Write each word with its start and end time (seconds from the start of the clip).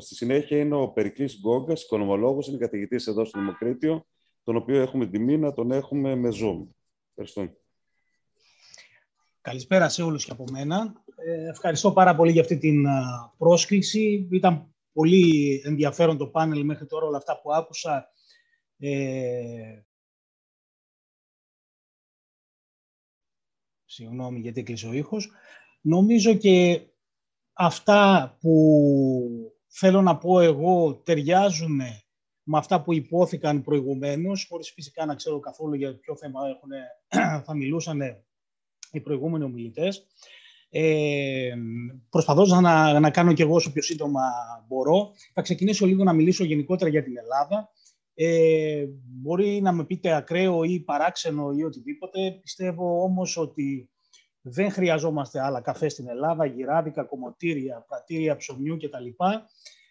στη 0.00 0.14
συνέχεια 0.14 0.58
είναι 0.58 0.74
ο 0.74 0.88
Περικλής 0.88 1.38
Γκόγκας, 1.40 1.82
οικονομολόγος, 1.82 2.48
είναι 2.48 2.58
καθηγητής 2.58 3.06
εδώ 3.06 3.24
στο 3.24 3.38
Δημοκρίτιο, 3.38 4.06
τον 4.42 4.56
οποίο 4.56 4.80
έχουμε 4.80 5.06
τιμή 5.06 5.38
να 5.38 5.52
τον 5.52 5.70
έχουμε 5.70 6.14
με 6.14 6.28
Zoom. 6.28 6.66
Ευχαριστώ. 7.08 7.58
Καλησπέρα 9.40 9.88
σε 9.88 10.02
όλους 10.02 10.24
και 10.24 10.32
από 10.32 10.44
μένα. 10.50 11.02
Ε, 11.16 11.48
ευχαριστώ 11.48 11.92
πάρα 11.92 12.16
πολύ 12.16 12.32
για 12.32 12.40
αυτή 12.40 12.58
την 12.58 12.86
πρόσκληση. 13.38 14.28
Ήταν 14.32 14.74
πολύ 14.92 15.60
ενδιαφέρον 15.64 16.16
το 16.16 16.26
πάνελ 16.26 16.64
μέχρι 16.64 16.86
τώρα 16.86 17.06
όλα 17.06 17.16
αυτά 17.16 17.40
που 17.40 17.52
άκουσα. 17.52 18.12
Ε, 18.78 19.82
συγγνώμη 23.84 24.40
γιατί 24.40 24.60
έκλεισε 24.60 24.88
ο 24.88 24.92
ήχος. 24.92 25.30
Νομίζω 25.80 26.34
και 26.34 26.82
αυτά 27.52 28.36
που 28.40 29.59
θέλω 29.70 30.02
να 30.02 30.16
πω 30.16 30.40
εγώ 30.40 30.94
ταιριάζουν 30.94 31.80
με 32.42 32.58
αυτά 32.58 32.82
που 32.82 32.92
υπόθηκαν 32.92 33.62
προηγουμένως, 33.62 34.46
χωρίς 34.48 34.70
φυσικά 34.70 35.06
να 35.06 35.14
ξέρω 35.14 35.40
καθόλου 35.40 35.74
για 35.74 35.98
ποιο 35.98 36.16
θέμα 36.16 36.40
έχουν, 36.48 36.70
θα 37.46 37.54
μιλούσαν 37.54 38.00
οι 38.92 39.00
προηγούμενοι 39.00 39.44
ομιλητές. 39.44 40.06
Ε, 40.72 41.54
προσπαθώ 42.10 42.60
να, 42.60 43.00
να 43.00 43.10
κάνω 43.10 43.32
και 43.32 43.42
εγώ 43.42 43.54
όσο 43.54 43.72
πιο 43.72 43.82
σύντομα 43.82 44.22
μπορώ. 44.68 45.10
Θα 45.34 45.42
ξεκινήσω 45.42 45.86
λίγο 45.86 46.04
να 46.04 46.12
μιλήσω 46.12 46.44
γενικότερα 46.44 46.90
για 46.90 47.02
την 47.02 47.18
Ελλάδα. 47.18 47.70
Ε, 48.14 48.84
μπορεί 49.04 49.60
να 49.60 49.72
με 49.72 49.84
πείτε 49.84 50.14
ακραίο 50.14 50.64
ή 50.64 50.80
παράξενο 50.80 51.50
ή 51.50 51.64
οτιδήποτε. 51.64 52.38
Πιστεύω 52.42 53.02
όμως 53.02 53.36
ότι 53.36 53.90
δεν 54.42 54.70
χρειαζόμαστε 54.70 55.40
άλλα 55.40 55.60
καφέ 55.60 55.88
στην 55.88 56.08
Ελλάδα, 56.08 56.44
γυράδικα, 56.44 57.04
κομμωτήρια, 57.04 57.84
πρατήρια 57.88 58.36
ψωμιού 58.36 58.76
κτλ. 58.76 59.24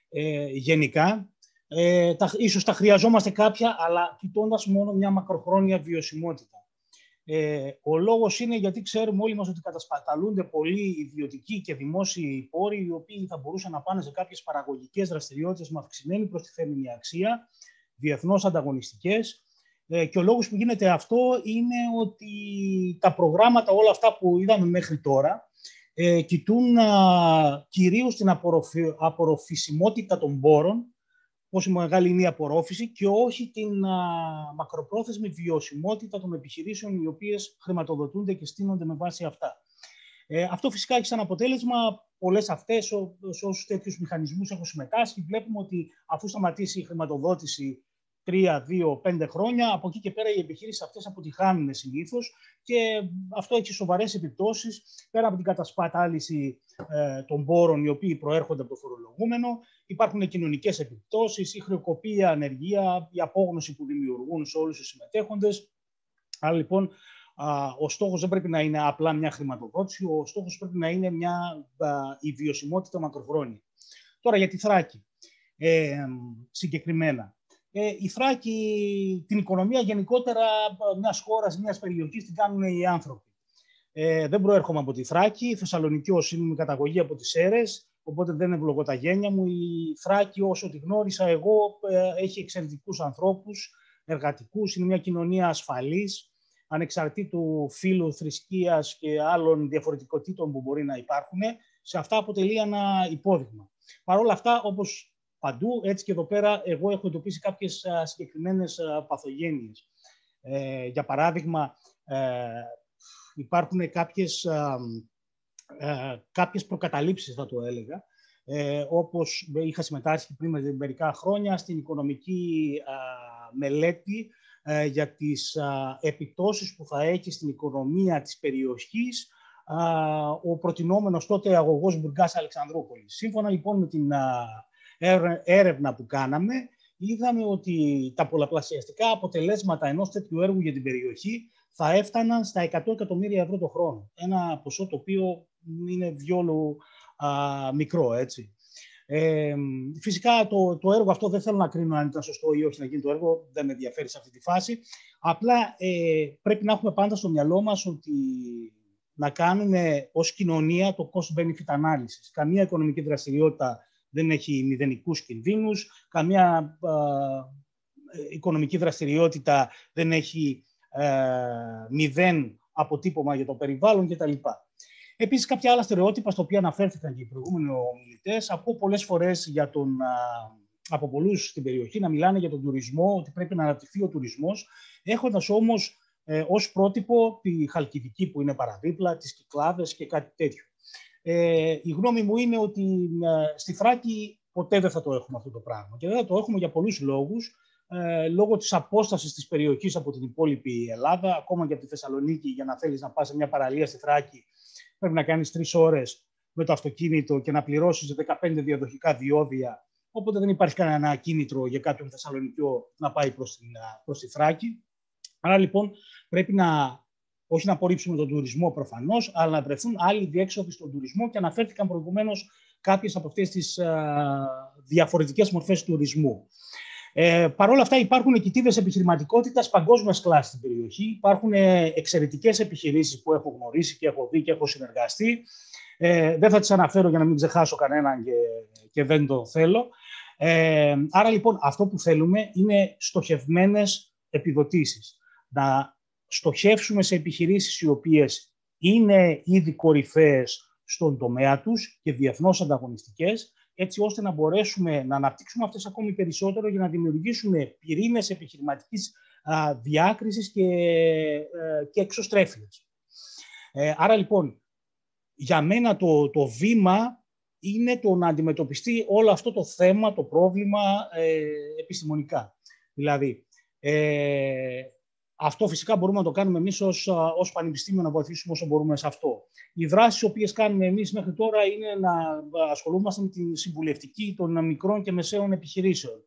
Ε, 0.09 0.45
γενικά, 0.45 1.30
ε, 1.67 2.16
τα, 2.16 2.31
ίσως 2.38 2.64
τα 2.64 2.73
χρειαζόμαστε 2.73 3.30
κάποια, 3.30 3.75
αλλά 3.80 4.17
κοιτώντας 4.19 4.66
μόνο 4.66 4.91
μια 4.91 5.09
μακροχρόνια 5.09 5.80
βιωσιμότητα. 5.80 6.59
Ε, 7.31 7.72
ο 7.81 7.97
λόγος 7.97 8.39
είναι 8.39 8.58
γιατί 8.58 8.81
ξέρουμε 8.81 9.23
όλοι 9.23 9.36
μας 9.36 9.47
ότι 9.47 9.61
κατασπαταλούνται 9.61 10.44
πολλοί 10.44 10.95
ιδιωτικοί 11.00 11.61
και 11.61 11.75
δημόσιοι 11.75 12.47
πόροι, 12.52 12.86
οι 12.86 12.91
οποίοι 12.91 13.25
θα 13.28 13.38
μπορούσαν 13.38 13.72
να 13.72 13.81
πάνε 13.81 14.02
σε 14.02 14.11
κάποιες 14.11 14.44
παραγωγικές 14.44 15.09
δραστηριότητες 15.09 15.69
με 15.69 15.80
αυξημένη 15.80 16.28
προστιθέμενη 16.28 16.91
αξία, 16.91 17.50
διεθνώς 17.95 18.45
ανταγωνιστικές, 18.45 19.31
ε, 19.31 19.48
και 19.89 20.19
ο 20.19 20.21
λόγος 20.21 20.49
που 20.49 20.55
γίνεται 20.55 20.89
αυτό 20.89 21.17
είναι 21.43 21.75
ότι 22.01 22.27
τα 22.99 23.13
προγράμματα 23.13 23.71
όλα 23.71 23.89
αυτά 23.89 24.17
που 24.17 24.39
είδαμε 24.39 24.65
μέχρι 24.65 24.99
τώρα 24.99 25.49
ε, 25.93 26.21
κοιτούν 26.21 26.77
α, 26.77 27.65
κυρίως 27.69 28.15
την 28.15 28.29
απορροφη, 28.29 28.81
απορροφησιμότητα 28.99 30.17
των 30.17 30.39
πόρων, 30.39 30.85
πόσο 31.49 31.71
μεγάλη 31.71 32.09
είναι 32.09 32.21
η 32.21 32.25
απορρόφηση 32.25 32.91
και 32.91 33.07
όχι 33.07 33.49
την 33.51 33.85
α, 33.85 33.97
μακροπρόθεσμη 34.55 35.29
βιωσιμότητα 35.29 36.19
των 36.19 36.33
επιχειρήσεων 36.33 37.01
οι 37.01 37.07
οποίες 37.07 37.57
χρηματοδοτούνται 37.61 38.33
και 38.33 38.45
στείνονται 38.45 38.85
με 38.85 38.95
βάση 38.95 39.25
αυτά. 39.25 39.61
Ε, 40.27 40.43
αυτό 40.51 40.69
φυσικά 40.69 40.95
έχει 40.95 41.05
σαν 41.05 41.19
αποτέλεσμα 41.19 41.75
πολλές 42.17 42.49
αυτές, 42.49 42.85
σε 43.29 43.45
όσους 43.45 43.65
τέτοιους 43.65 43.99
μηχανισμούς 43.99 44.51
έχουν 44.51 44.65
συμμετάσχει, 44.65 45.21
βλέπουμε 45.21 45.59
ότι 45.59 45.89
αφού 46.05 46.27
σταματήσει 46.27 46.79
η 46.79 46.83
χρηματοδότηση 46.83 47.83
τρία, 48.30 48.61
δύο, 48.61 48.97
πέντε 48.97 49.25
χρόνια. 49.25 49.73
Από 49.73 49.88
εκεί 49.88 49.99
και 49.99 50.11
πέρα 50.11 50.30
οι 50.30 50.39
επιχείρησεις 50.39 50.81
αυτές 50.81 51.05
αποτυχάνουν 51.05 51.73
συνήθως 51.73 52.35
και 52.63 52.75
αυτό 53.38 53.55
έχει 53.55 53.73
σοβαρές 53.73 54.13
επιπτώσεις 54.13 54.83
πέρα 55.11 55.27
από 55.27 55.35
την 55.35 55.45
κατασπατάληση 55.45 56.61
ε, 56.89 57.23
των 57.23 57.45
πόρων 57.45 57.83
οι 57.83 57.88
οποίοι 57.88 58.16
προέρχονται 58.16 58.61
από 58.61 58.69
το 58.69 58.75
φορολογούμενο. 58.75 59.47
Υπάρχουν 59.85 60.27
κοινωνικές 60.27 60.80
επιπτώσεις, 60.80 61.55
η 61.55 61.59
χρεοκοπία, 61.59 62.30
ανεργία, 62.30 63.09
η 63.11 63.22
απόγνωση 63.22 63.75
που 63.75 63.85
δημιουργούν 63.85 64.45
σε 64.45 64.57
όλους 64.57 64.77
τους 64.77 64.88
συμμετέχοντες. 64.88 65.72
Άρα 66.40 66.56
λοιπόν 66.56 66.90
ο 67.79 67.90
στόχος 67.90 68.19
δεν 68.19 68.29
πρέπει 68.29 68.50
να 68.50 68.59
είναι 68.59 68.81
απλά 68.81 69.13
μια 69.13 69.31
χρηματοδότηση, 69.31 70.06
ο 70.06 70.25
στόχος 70.25 70.57
πρέπει 70.57 70.78
να 70.78 70.90
είναι 70.90 71.09
μια, 71.09 71.66
η 72.19 72.31
βιωσιμότητα 72.31 73.00
μακροχρόνια. 73.00 73.61
Τώρα 74.22 74.38
για 74.38 74.47
τη 74.47 74.57
Θράκη. 74.57 75.03
Ε, 75.57 76.06
συγκεκριμένα. 76.51 77.38
Ε, 77.72 77.96
η 78.00 78.07
Θράκη, 78.07 79.25
την 79.28 79.38
οικονομία 79.38 79.80
γενικότερα 79.80 80.46
μιας 81.00 81.22
χώρας, 81.22 81.57
μιας 81.59 81.80
περιοχής 81.80 82.25
την 82.25 82.35
κάνουν 82.35 82.63
οι 82.63 82.85
άνθρωποι. 82.85 83.30
Ε, 83.91 84.28
δεν 84.28 84.41
προέρχομαι 84.41 84.80
από 84.80 84.94
τη 84.94 85.03
Θράκη. 85.03 85.47
Η 85.47 85.56
Θεσσαλονίκη 85.56 86.12
είναι 86.31 86.46
με 86.46 86.56
καταγωγή 86.56 87.00
από 87.00 87.16
τις 87.16 87.35
αίρε, 87.35 87.62
οπότε 88.03 88.34
δεν 88.34 88.53
ευλογώ 88.53 88.84
τα 88.84 88.94
γένια 88.94 89.29
μου. 89.29 89.46
Η 89.46 89.96
Θράκη, 90.02 90.41
όσο 90.41 90.69
τη 90.69 90.78
γνώρισα 90.78 91.28
εγώ, 91.28 91.79
ε, 91.90 92.24
έχει 92.24 92.40
εξαιρετικούς 92.40 93.00
ανθρώπους, 93.00 93.74
εργατικούς. 94.06 94.75
Είναι 94.75 94.85
μια 94.85 94.97
κοινωνία 94.97 95.47
ασφαλής, 95.47 96.31
ανεξαρτήτου 96.68 97.69
φύλου, 97.69 98.13
θρησκείας 98.13 98.97
και 99.00 99.22
άλλων 99.22 99.69
διαφορετικότητων 99.69 100.52
που 100.52 100.62
μπορεί 100.62 100.84
να 100.84 100.96
υπάρχουν. 100.96 101.40
Σε 101.81 101.97
αυτά 101.97 102.18
αποτελεί 102.18 102.56
ένα 102.56 103.08
υπόδειγμα. 103.12 103.69
Παρ' 104.03 104.19
όλα 104.19 104.34
αυτά, 104.34 104.62
όπως 104.63 105.09
παντού. 105.39 105.81
Έτσι 105.83 106.05
και 106.05 106.11
εδώ 106.11 106.25
πέρα 106.25 106.61
εγώ 106.66 106.91
έχω 106.91 107.07
εντοπίσει 107.07 107.39
κάποιες 107.39 107.85
συγκεκριμένες 108.03 108.79
παθογένειες. 109.07 109.89
Ε, 110.41 110.85
για 110.85 111.05
παράδειγμα, 111.05 111.75
ε, 112.05 112.47
υπάρχουν 113.35 113.89
κάποιες, 113.89 114.45
ε, 115.78 116.23
κάποιες 116.31 116.66
προκαταλήψεις, 116.66 117.35
θα 117.35 117.45
το 117.45 117.61
έλεγα, 117.61 118.03
ε, 118.45 118.85
όπως 118.89 119.49
είχα 119.53 119.81
συμμετάσχει 119.81 120.35
πριν 120.35 120.75
μερικά 120.75 121.13
χρόνια 121.13 121.57
στην 121.57 121.78
οικονομική 121.78 122.73
μελέτη 123.53 124.29
ε, 124.63 124.85
για 124.85 125.16
τις 125.16 125.57
επιπτώσεις 125.99 126.75
που 126.75 126.85
θα 126.85 127.03
έχει 127.03 127.31
στην 127.31 127.49
οικονομία 127.49 128.22
της 128.22 128.39
περιοχής 128.39 129.31
ο 130.44 130.57
προτινόμενος 130.57 131.25
τότε 131.25 131.55
αγωγός 131.55 131.99
Μπουργκάς 131.99 132.35
Αλεξανδρούπολης. 132.35 133.16
Σύμφωνα 133.16 133.49
λοιπόν 133.49 133.79
με 133.79 133.88
την 133.88 134.11
έρευνα 135.43 135.93
που 135.95 136.05
κάναμε, 136.05 136.53
είδαμε 136.97 137.45
ότι 137.45 138.13
τα 138.15 138.27
πολλαπλασιαστικά 138.27 139.11
αποτελέσματα 139.11 139.87
ενός 139.87 140.09
τέτοιου 140.09 140.41
έργου 140.41 140.59
για 140.59 140.73
την 140.73 140.83
περιοχή 140.83 141.49
θα 141.71 141.91
έφταναν 141.91 142.45
στα 142.45 142.69
100 142.71 142.81
εκατομμύρια 142.85 143.41
ευρώ 143.41 143.57
το 143.57 143.67
χρόνο. 143.67 144.11
Ένα 144.15 144.59
ποσό 144.63 144.87
το 144.87 144.95
οποίο 144.95 145.47
είναι 145.89 146.11
διόλου 146.11 146.77
μικρό, 147.73 148.13
έτσι. 148.13 148.53
Ε, 149.05 149.55
φυσικά 150.01 150.47
το, 150.47 150.77
το 150.77 150.91
έργο 150.91 151.11
αυτό 151.11 151.29
δεν 151.29 151.41
θέλω 151.41 151.57
να 151.57 151.67
κρίνω 151.67 151.95
αν 151.95 152.07
ήταν 152.07 152.21
σωστό 152.21 152.53
ή 152.53 152.63
όχι 152.63 152.79
να 152.79 152.85
γίνει 152.85 153.01
το 153.01 153.09
έργο, 153.09 153.47
δεν 153.51 153.66
με 153.66 153.71
ενδιαφέρει 153.71 154.09
σε 154.09 154.17
αυτή 154.17 154.29
τη 154.29 154.39
φάση. 154.39 154.79
Απλά 155.19 155.75
ε, 155.77 156.25
πρέπει 156.41 156.66
να 156.66 156.73
έχουμε 156.73 156.91
πάντα 156.91 157.16
στο 157.16 157.29
μυαλό 157.29 157.61
μας 157.61 157.85
ότι 157.85 158.11
να 159.13 159.29
κάνουμε 159.29 160.09
ως 160.11 160.33
κοινωνία 160.33 160.95
το 160.95 161.09
cost-benefit 161.13 161.75
analysis. 161.75 162.29
Καμία 162.31 162.63
οικονομική 162.63 163.01
δραστηριότητα 163.01 163.79
δεν 164.09 164.31
έχει 164.31 164.64
μηδενικούς 164.64 165.25
κινδύνους, 165.25 166.08
καμία 166.09 166.78
οικονομική 168.31 168.78
δραστηριότητα 168.78 169.70
δεν 169.94 170.12
έχει 170.12 170.64
ε, 170.90 171.08
μηδέν 171.90 172.59
αποτύπωμα 172.72 173.36
για 173.36 173.46
το 173.46 173.56
περιβάλλον 173.56 174.08
κτλ. 174.08 174.31
Επίσης, 175.16 175.46
κάποια 175.46 175.72
άλλα 175.72 175.81
στερεότυπα 175.81 176.31
στα 176.31 176.42
οποία 176.42 176.58
αναφέρθηκαν 176.58 177.16
και 177.16 177.22
οι 177.22 177.25
προηγούμενοι 177.25 177.70
ομιλητές, 177.94 178.50
ακούω 178.50 178.75
πολλές 178.75 179.03
φορές 179.03 179.47
για 179.47 179.70
τον, 179.70 179.97
από 180.90 181.09
πολλούς 181.09 181.47
στην 181.47 181.64
περιοχή 181.64 182.00
να 182.00 182.09
μιλάνε 182.09 182.40
για 182.40 182.50
τον 182.50 182.62
τουρισμό, 182.62 183.16
ότι 183.18 183.31
πρέπει 183.31 183.56
να 183.56 183.64
αναπτυχθεί 183.64 184.03
ο 184.03 184.08
τουρισμός, 184.08 184.68
έχοντας 185.03 185.50
όμως 185.50 185.97
ε, 186.24 186.46
ως 186.47 186.72
πρότυπο 186.72 187.40
τη 187.41 187.68
Χαλκιδική 187.70 188.31
που 188.31 188.41
είναι 188.41 188.53
παραδίπλα, 188.53 189.18
τις 189.18 189.34
Κυκλάδες 189.34 189.96
και 189.96 190.06
κάτι 190.06 190.31
τέτοιο. 190.36 190.64
Ε, 191.22 191.80
η 191.84 191.91
γνώμη 191.91 192.24
μου 192.24 192.38
είναι 192.38 192.57
ότι 192.57 193.09
ε, 193.23 193.59
στη 193.59 193.73
Φράκη 193.73 194.40
ποτέ 194.52 194.79
δεν 194.79 194.91
θα 194.91 195.02
το 195.02 195.14
έχουμε 195.14 195.38
αυτό 195.38 195.49
το 195.49 195.59
πράγμα. 195.59 195.97
Και 195.97 196.08
δεν 196.08 196.17
θα 196.17 196.26
το 196.26 196.38
έχουμε 196.38 196.58
για 196.58 196.72
πολλούς 196.72 196.99
λόγους. 196.99 197.55
Ε, 197.88 198.28
λόγω 198.28 198.58
της 198.58 198.73
απόστασης 198.73 199.34
της 199.34 199.47
περιοχής 199.47 199.96
από 199.96 200.11
την 200.11 200.23
υπόλοιπη 200.23 200.88
Ελλάδα, 200.91 201.35
ακόμα 201.35 201.67
και 201.67 201.73
από 201.73 201.82
τη 201.82 201.88
Θεσσαλονίκη, 201.88 202.49
για 202.49 202.66
να 202.66 202.78
θέλεις 202.78 203.02
να 203.02 203.11
πας 203.11 203.28
σε 203.28 203.35
μια 203.35 203.49
παραλία 203.49 203.88
στη 203.88 203.97
Θράκη, 203.97 204.43
πρέπει 204.99 205.16
να 205.16 205.23
κάνεις 205.23 205.52
τρεις 205.52 205.73
ώρες 205.73 206.23
με 206.52 206.66
το 206.66 206.73
αυτοκίνητο 206.73 207.40
και 207.40 207.52
να 207.52 207.64
πληρώσεις 207.64 208.16
15 208.41 208.64
διαδοχικά 208.64 209.16
διόδια. 209.16 209.88
Οπότε 210.11 210.40
δεν 210.40 210.49
υπάρχει 210.49 210.76
κανένα 210.76 211.16
κίνητρο 211.16 211.67
για 211.67 211.79
κάποιον 211.79 212.09
Θεσσαλονικιό 212.09 212.91
να 212.97 213.11
πάει 213.11 213.32
προς, 213.32 213.58
την, 213.58 213.67
προς 214.05 214.20
τη 214.20 214.28
Θράκη. 214.28 214.84
Άρα 215.40 215.58
λοιπόν 215.58 215.91
πρέπει 216.29 216.53
να 216.53 216.99
όχι 217.51 217.66
να 217.67 217.73
απορρίψουμε 217.73 218.17
τον 218.17 218.28
τουρισμό 218.28 218.72
προφανώς, 218.72 219.31
αλλά 219.34 219.51
να 219.51 219.61
βρεθούν 219.61 219.96
άλλοι 219.97 220.25
διέξοδοι 220.25 220.72
στον 220.72 220.91
τουρισμό 220.91 221.29
και 221.29 221.37
αναφέρθηκαν 221.37 221.87
προηγουμένως 221.87 222.49
κάποιες 222.81 223.16
από 223.16 223.28
αυτές 223.28 223.49
τις 223.49 223.79
διαφορετικές 224.85 225.51
μορφές 225.51 225.84
τουρισμού. 225.84 226.47
Ε, 227.13 227.47
Παρ' 227.55 227.69
όλα 227.69 227.81
αυτά 227.81 227.97
υπάρχουν 227.97 228.34
κοιτίδε 228.34 228.72
επιχειρηματικότητας 228.78 229.69
παγκόσμιας 229.69 230.22
κλάσης 230.22 230.47
στην 230.47 230.59
περιοχή. 230.59 231.03
Υπάρχουν 231.03 231.53
ε, 231.53 231.85
εξαιρετικές 231.96 232.59
επιχειρήσεις 232.59 233.22
που 233.22 233.34
έχω 233.34 233.49
γνωρίσει 233.49 233.97
και 233.97 234.07
έχω 234.07 234.29
δει 234.31 234.41
και 234.41 234.52
έχω 234.52 234.67
συνεργαστεί. 234.67 235.43
Ε, 235.97 236.37
δεν 236.37 236.49
θα 236.49 236.59
τις 236.59 236.72
αναφέρω 236.72 237.09
για 237.09 237.19
να 237.19 237.25
μην 237.25 237.35
ξεχάσω 237.35 237.75
κανέναν 237.75 238.23
και, 238.23 238.31
και 238.91 239.03
δεν 239.03 239.28
το 239.28 239.45
θέλω. 239.45 239.90
Ε, 240.37 240.95
άρα 241.11 241.29
λοιπόν 241.29 241.57
αυτό 241.61 241.87
που 241.87 241.99
θέλουμε 241.99 242.49
είναι 242.53 242.95
στοχευμένες 242.97 244.13
επιδοτήσεις. 244.29 245.17
Να 245.49 245.97
στοχεύσουμε 246.29 247.03
σε 247.03 247.16
επιχειρήσεις 247.16 247.79
οι 247.79 247.87
οποίες 247.87 248.53
είναι 248.78 249.41
ήδη 249.43 249.73
κορυφαίες 249.73 250.79
στον 250.84 251.17
τομέα 251.17 251.61
τους 251.61 251.99
και 252.03 252.14
διεθνώς 252.14 252.61
ανταγωνιστικές, 252.61 253.53
έτσι 253.73 254.02
ώστε 254.02 254.22
να 254.22 254.31
μπορέσουμε 254.31 255.03
να 255.03 255.16
αναπτύξουμε 255.16 255.66
αυτές 255.66 255.85
ακόμη 255.85 256.13
περισσότερο 256.13 256.67
για 256.67 256.79
να 256.79 256.88
δημιουργήσουμε 256.88 257.65
πυρήνες 257.79 258.29
επιχειρηματικής 258.29 259.13
α, 259.43 259.75
διάκρισης 259.75 260.51
και, 260.51 260.63
ε, 260.63 261.86
και 261.91 262.01
εξωστρέφειας. 262.01 262.88
Ε, 263.72 263.93
άρα 263.98 264.15
λοιπόν, 264.15 264.62
για 265.36 265.62
μένα 265.62 265.96
το, 265.96 266.29
το 266.29 266.48
βήμα 266.48 267.24
είναι 267.60 268.00
το 268.00 268.15
να 268.15 268.27
αντιμετωπιστεί 268.27 269.05
όλο 269.08 269.31
αυτό 269.31 269.51
το 269.51 269.65
θέμα, 269.65 270.13
το 270.13 270.24
πρόβλημα 270.24 270.81
ε, 271.15 271.43
επιστημονικά. 271.79 272.55
Δηλαδή, 272.93 273.46
ε, 273.79 274.81
αυτό 275.41 275.68
φυσικά 275.68 275.96
μπορούμε 275.96 276.18
να 276.18 276.24
το 276.24 276.32
κάνουμε 276.32 276.58
εμείς 276.58 276.82
ως 276.82 277.08
ως 277.38 277.51
πανεπιστήμιο 277.51 278.01
να 278.01 278.10
βοηθήσουμε 278.10 278.53
όσο 278.53 278.65
μπορούμε 278.65 278.98
σε 278.98 279.08
αυτό. 279.08 279.41
Οι 279.74 279.86
δράσεις 279.86 280.24
οποίες 280.24 280.53
κάνουμε 280.53 280.86
εμείς 280.86 281.13
μέχρι 281.13 281.34
τώρα 281.34 281.63
είναι 281.63 281.96
να 282.00 282.12
ασχολούμαστε 282.72 283.22
με 283.22 283.27
την 283.27 283.56
συμβουλευτική 283.56 284.34
των 284.38 284.65
μικρών 284.65 285.03
και 285.03 285.12
μεσαίων 285.12 285.51
επιχειρήσεων. 285.51 286.24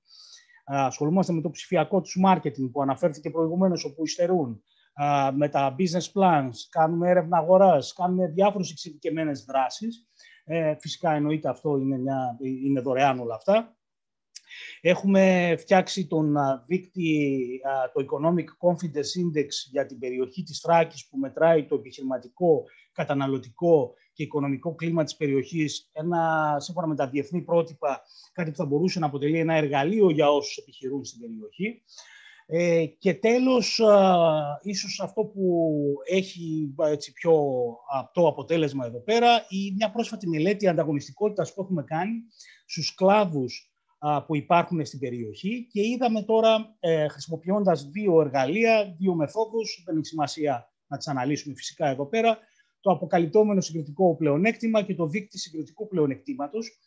Ασχολούμαστε 0.64 1.32
με 1.32 1.40
το 1.40 1.50
ψηφιακό 1.50 2.00
τους 2.00 2.18
marketing 2.26 2.70
που 2.72 2.82
αναφέρθηκε 2.82 3.30
προηγουμένως, 3.30 3.84
όπου 3.84 4.04
υστερούν. 4.04 4.62
Με 5.34 5.48
τα 5.48 5.74
business 5.78 6.20
plans, 6.20 6.50
κάνουμε 6.70 7.08
έρευνα 7.08 7.38
αγοράς, 7.38 7.92
κάνουμε 7.92 8.26
διάφορες 8.26 8.70
εξειδικευμένες 8.70 9.44
δράσεις. 9.44 10.06
Ε, 10.44 10.74
φυσικά 10.78 11.12
εννοείται 11.12 11.48
αυτό 11.48 11.76
είναι, 11.76 11.98
μια, 11.98 12.36
είναι 12.64 12.80
δωρεάν 12.80 13.18
όλα 13.18 13.34
αυτά. 13.34 13.76
Έχουμε 14.80 15.54
φτιάξει 15.58 16.06
τον 16.06 16.36
δείκτη, 16.66 17.60
το 17.92 18.04
Economic 18.04 18.68
Confidence 18.68 19.22
Index 19.22 19.48
για 19.70 19.86
την 19.86 19.98
περιοχή 19.98 20.42
της 20.42 20.60
Θράκης 20.60 21.08
που 21.08 21.18
μετράει 21.18 21.64
το 21.64 21.74
επιχειρηματικό, 21.74 22.64
καταναλωτικό 22.92 23.94
και 24.12 24.22
οικονομικό 24.22 24.74
κλίμα 24.74 25.04
της 25.04 25.16
περιοχής, 25.16 25.90
ένα, 25.92 26.54
σύμφωνα 26.58 26.86
με 26.86 26.94
τα 26.94 27.08
διεθνή 27.08 27.40
πρότυπα, 27.40 28.02
κάτι 28.32 28.50
που 28.50 28.56
θα 28.56 28.66
μπορούσε 28.66 28.98
να 28.98 29.06
αποτελεί 29.06 29.38
ένα 29.38 29.54
εργαλείο 29.54 30.10
για 30.10 30.30
όσους 30.30 30.56
επιχειρούν 30.56 31.04
στην 31.04 31.20
περιοχή. 31.20 31.82
Ε, 32.46 32.86
και 32.86 33.14
τέλος, 33.14 33.80
ίσως 34.62 35.00
αυτό 35.00 35.24
που 35.24 35.72
έχει 36.04 36.74
έτσι, 36.90 37.12
πιο 37.12 37.42
απτό 37.98 38.26
αποτέλεσμα 38.28 38.86
εδώ 38.86 39.00
πέρα, 39.00 39.46
η 39.48 39.72
μια 39.76 39.90
πρόσφατη 39.90 40.28
μελέτη 40.28 40.68
ανταγωνιστικότητας 40.68 41.54
που 41.54 41.62
έχουμε 41.62 41.82
κάνει 41.82 42.12
στους 42.66 42.94
κλάδους 42.94 43.71
που 44.26 44.36
υπάρχουν 44.36 44.84
στην 44.84 44.98
περιοχή 44.98 45.66
και 45.72 45.80
είδαμε 45.80 46.22
τώρα 46.22 46.76
ε, 46.80 47.08
χρησιμοποιώντας 47.08 47.90
δύο 47.90 48.20
εργαλεία, 48.20 48.94
δύο 48.98 49.14
μεθόδους, 49.14 49.82
δεν 49.86 49.96
έχει 49.96 50.06
σημασία 50.06 50.72
να 50.86 50.96
τις 50.96 51.08
αναλύσουμε 51.08 51.54
φυσικά 51.54 51.86
εδώ 51.86 52.06
πέρα, 52.06 52.38
το 52.80 52.90
αποκαλυπτόμενο 52.90 53.60
συγκριτικό 53.60 54.16
πλεονέκτημα 54.16 54.82
και 54.82 54.94
το 54.94 55.06
δείκτη 55.06 55.38
συγκριτικού 55.38 55.88
πλεονεκτήματος, 55.88 56.78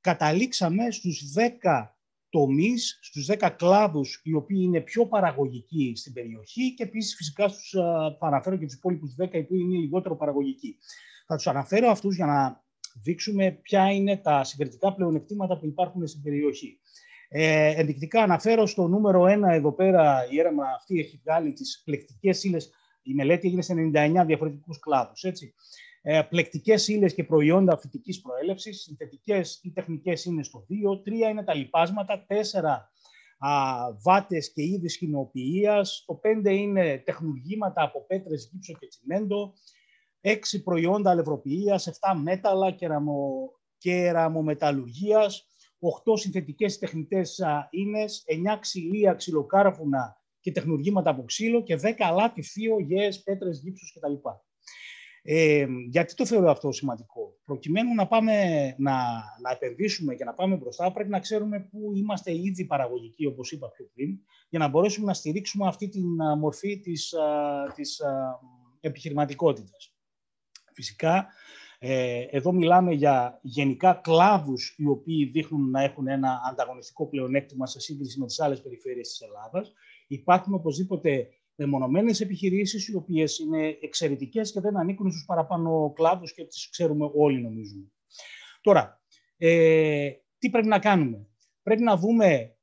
καταλήξαμε 0.00 0.90
στους 0.90 1.32
10 1.36 1.96
τομείς, 2.28 2.98
στους 3.02 3.26
10 3.26 3.50
κλάδους 3.56 4.20
οι 4.24 4.34
οποίοι 4.34 4.60
είναι 4.62 4.80
πιο 4.80 5.06
παραγωγικοί 5.06 5.92
στην 5.96 6.12
περιοχή 6.12 6.74
και 6.74 6.82
επίσης 6.82 7.14
φυσικά 7.16 7.48
στους, 7.48 7.70
θα 8.18 8.26
αναφέρω 8.26 8.56
και 8.56 8.64
τους 8.64 8.74
υπόλοιπους 8.74 9.14
10 9.18 9.32
οι 9.32 9.38
οποίοι 9.38 9.60
είναι 9.62 9.76
λιγότερο 9.76 10.16
παραγωγικοί. 10.16 10.78
Θα 11.26 11.36
τους 11.36 11.46
αναφέρω 11.46 11.90
αυτούς 11.90 12.16
για 12.16 12.26
να 12.26 12.66
δείξουμε 13.02 13.50
ποια 13.62 13.92
είναι 13.92 14.16
τα 14.16 14.44
συγκριτικά 14.44 14.94
πλεονεκτήματα 14.94 15.58
που 15.58 15.66
υπάρχουν 15.66 16.06
στην 16.06 16.22
περιοχή. 16.22 16.80
Ε, 17.28 17.80
ενδεικτικά 17.80 18.22
αναφέρω 18.22 18.66
στο 18.66 18.88
νούμερο 18.88 19.22
1 19.22 19.42
εδώ 19.50 19.72
πέρα, 19.72 20.26
η 20.30 20.38
έρευνα 20.38 20.64
αυτή 20.76 20.98
έχει 20.98 21.20
βγάλει 21.24 21.52
τις 21.52 21.82
πλεκτικές 21.84 22.44
ύλες, 22.44 22.70
η 23.02 23.14
μελέτη 23.14 23.46
έγινε 23.46 23.62
σε 23.62 23.74
99 23.74 24.24
διαφορετικούς 24.26 24.78
κλάδους, 24.78 25.22
έτσι. 25.22 25.54
Ε, 26.02 26.22
πλεκτικές 26.22 26.88
ύλες 26.88 27.14
και 27.14 27.24
προϊόντα 27.24 27.76
φυτικής 27.76 28.20
προέλευσης, 28.20 28.82
συνθετικές 28.82 29.60
ή 29.62 29.72
τεχνικές 29.72 30.24
είναι 30.24 30.42
στο 30.42 30.66
2, 30.68 31.02
3 31.02 31.28
είναι 31.30 31.44
τα 31.44 31.54
λοιπάσματα, 31.54 32.26
4 32.26 32.90
α, 33.38 33.50
βάτες 34.02 34.52
και 34.52 34.62
είδη 34.62 34.88
σκηνοποιίας, 34.88 36.04
το 36.06 36.14
5 36.14 36.50
είναι 36.50 36.98
τεχνουργήματα 36.98 37.82
από 37.82 38.06
πέτρες, 38.06 38.48
γύψο 38.52 38.72
και 38.78 38.86
τσιμέντο, 38.86 39.54
έξι 40.20 40.62
προϊόντα 40.62 41.10
αλευροποιίας, 41.10 41.86
7 41.86 42.14
μέταλλα 42.22 42.70
κεραμο, 42.70 43.50
κεραμομεταλλουργίας, 43.78 45.46
8 45.78 46.16
συνθετικές 46.16 46.78
τεχνητές 46.78 47.40
ίνες, 47.70 48.22
9 48.26 48.58
ξυλία, 48.60 49.14
ξυλοκάρφουνα 49.14 50.16
και 50.40 50.52
τεχνουργήματα 50.52 51.10
από 51.10 51.24
ξύλο 51.24 51.62
και 51.62 51.76
10 51.76 51.92
αλάτι, 51.98 52.42
θείο, 52.42 52.80
γέες, 52.80 53.22
πέτρες, 53.22 53.60
γύψους 53.60 53.92
κτλ. 53.92 54.14
Ε, 55.22 55.66
γιατί 55.90 56.14
το 56.14 56.26
θεωρώ 56.26 56.50
αυτό 56.50 56.72
σημαντικό; 56.72 57.36
Προκειμένου 57.44 57.94
να, 57.94 58.06
πάμε, 58.06 58.34
να, 58.78 58.92
να 59.42 59.50
επενδύσουμε 59.50 60.14
και 60.14 60.24
να 60.24 60.34
πάμε 60.34 60.56
μπροστά, 60.56 60.92
πρέπει 60.92 61.10
να 61.10 61.20
ξέρουμε 61.20 61.60
πού 61.60 61.92
είμαστε 61.94 62.34
ήδη 62.34 62.64
παραγωγικοί, 62.64 63.26
όπως 63.26 63.52
είπα 63.52 63.70
πιο 63.70 63.90
πριν, 63.94 64.18
για 64.48 64.58
να 64.58 64.68
μπορέσουμε 64.68 65.06
να 65.06 65.14
στηρίξουμε 65.14 65.66
αυτή 65.66 65.88
τη 65.88 66.00
μορφή 66.38 66.80
της, 66.80 67.14
της 67.74 68.00
επιχειρηματικότητας. 68.80 69.97
Φυσικά, 70.78 71.26
ε, 71.78 72.26
εδώ 72.30 72.52
μιλάμε 72.52 72.92
για 72.92 73.38
γενικά 73.42 73.94
κλάδους 73.94 74.74
οι 74.78 74.86
οποίοι 74.86 75.24
δείχνουν 75.24 75.70
να 75.70 75.82
έχουν 75.82 76.08
ένα 76.08 76.40
ανταγωνιστικό 76.50 77.08
πλεονέκτημα 77.08 77.66
σε 77.66 77.80
σύγκριση 77.80 78.18
με 78.18 78.26
τις 78.26 78.40
άλλες 78.40 78.62
περιφέρειες 78.62 79.08
της 79.08 79.20
Ελλάδας. 79.20 79.72
Υπάρχουν 80.06 80.54
οπωσδήποτε 80.54 81.28
μεμονωμένες 81.54 82.20
επιχειρήσεις 82.20 82.88
οι 82.88 82.96
οποίες 82.96 83.38
είναι 83.38 83.78
εξαιρετικές 83.80 84.52
και 84.52 84.60
δεν 84.60 84.76
ανήκουν 84.76 85.10
στους 85.10 85.24
παραπάνω 85.24 85.92
κλάδους 85.94 86.32
και 86.32 86.44
τις 86.44 86.68
ξέρουμε 86.70 87.10
όλοι 87.14 87.42
νομίζουμε. 87.42 87.92
Τώρα, 88.60 89.00
ε, 89.36 90.10
τι 90.38 90.50
πρέπει 90.50 90.68
να 90.68 90.78
κάνουμε; 90.78 91.26
Πρέπει 91.62 91.82
να 91.82 91.96
δούμε 91.96 92.56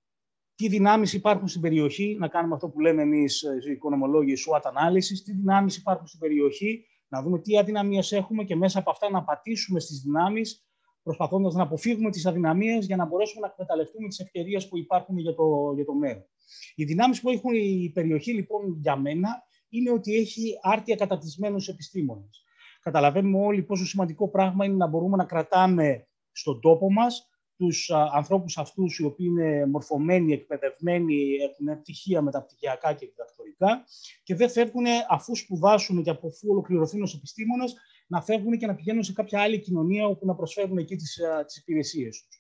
τι 0.56 0.68
δυνάμεις 0.68 1.14
υπάρχουν 1.14 1.48
στην 1.48 1.62
περιοχή, 1.62 2.16
να 2.20 2.28
κάνουμε 2.28 2.56
αυτό 2.56 2.70
που 2.70 2.80
λέμε 2.80 3.02
εμείς 3.02 3.44
ε, 3.44 3.58
οι 3.68 3.72
οικονομολόγοι 3.72 4.34
SWOT 4.46 4.62
analysis, 4.72 5.20
τι 5.26 5.32
δυνάμεις 5.32 5.78
υπάρχουν 5.78 6.08
στην 6.08 6.20
περιοχή, 6.20 6.86
να 7.16 7.22
δούμε 7.22 7.40
τι 7.40 7.58
αδυναμίες 7.58 8.12
έχουμε 8.12 8.44
και 8.44 8.56
μέσα 8.56 8.80
από 8.80 8.90
αυτά 8.90 9.10
να 9.10 9.24
πατήσουμε 9.24 9.80
στις 9.80 10.00
δυνάμεις, 10.00 10.66
προσπαθώντας 11.04 11.54
να 11.54 11.64
αποφύγουμε 11.64 12.10
τις 12.12 12.26
αδυναμίες 12.26 12.86
για 12.86 12.96
να 12.96 13.06
μπορέσουμε 13.06 13.42
να 13.42 13.52
εκμεταλλευτούμε 13.52 14.08
τις 14.08 14.20
ευκαιρίες 14.20 14.68
που 14.68 14.78
υπάρχουν 14.78 15.18
για 15.18 15.36
το, 15.36 15.72
για 15.76 15.86
το 15.86 15.94
μέλλον. 15.94 16.26
Οι 16.76 16.84
δυνάμεις 16.84 17.22
που 17.22 17.30
έχουν 17.30 17.54
η 17.54 17.92
περιοχή, 17.94 18.34
λοιπόν, 18.34 18.78
για 18.82 18.96
μένα, 18.96 19.44
είναι 19.70 19.92
ότι 19.92 20.16
έχει 20.16 20.60
άρτια 20.62 20.96
καταρτισμένους 20.96 21.68
επιστήμονες. 21.68 22.44
Καταλαβαίνουμε 22.82 23.46
όλοι 23.46 23.64
πόσο 23.64 23.86
σημαντικό 23.86 24.30
πράγμα 24.30 24.66
είναι 24.66 24.76
να 24.76 24.88
μπορούμε 24.88 25.18
να 25.18 25.26
κρατάμε 25.26 26.08
στον 26.32 26.60
τόπο 26.62 26.92
μας 26.92 27.30
τους 27.58 27.92
ανθρώπους 28.14 28.58
αυτούς 28.58 28.98
οι 28.98 29.06
οποίοι 29.06 29.28
είναι 29.30 29.66
μορφωμένοι, 29.66 30.34
εκπαιδευμένοι, 30.34 31.36
έχουν 31.36 31.82
πτυχία 31.82 32.22
μεταπτυχιακά 32.22 32.94
και 32.94 33.06
διδακτορικά 33.06 33.86
και 34.24 34.36
δεν 34.36 34.50
φεύγουν 34.50 34.86
αφού 35.10 35.36
σπουδάσουν 35.36 36.04
και 36.04 36.10
αφού 36.10 36.30
ολοκληρωθούν 36.48 37.02
ως 37.02 37.16
επιστήμονες 37.16 37.76
να 38.08 38.22
φεύγουν 38.22 38.58
και 38.58 38.66
να 38.66 38.76
πηγαίνουν 38.76 39.04
σε 39.04 39.14
κάποια 39.14 39.42
άλλη 39.42 39.60
κοινωνία 39.60 40.06
όπου 40.06 40.26
να 40.26 40.36
προσφέρουν 40.36 40.78
εκεί 40.78 40.96
τις, 40.96 41.20
τις 41.46 41.58
υπηρεσίες 41.58 42.26
τους. 42.28 42.40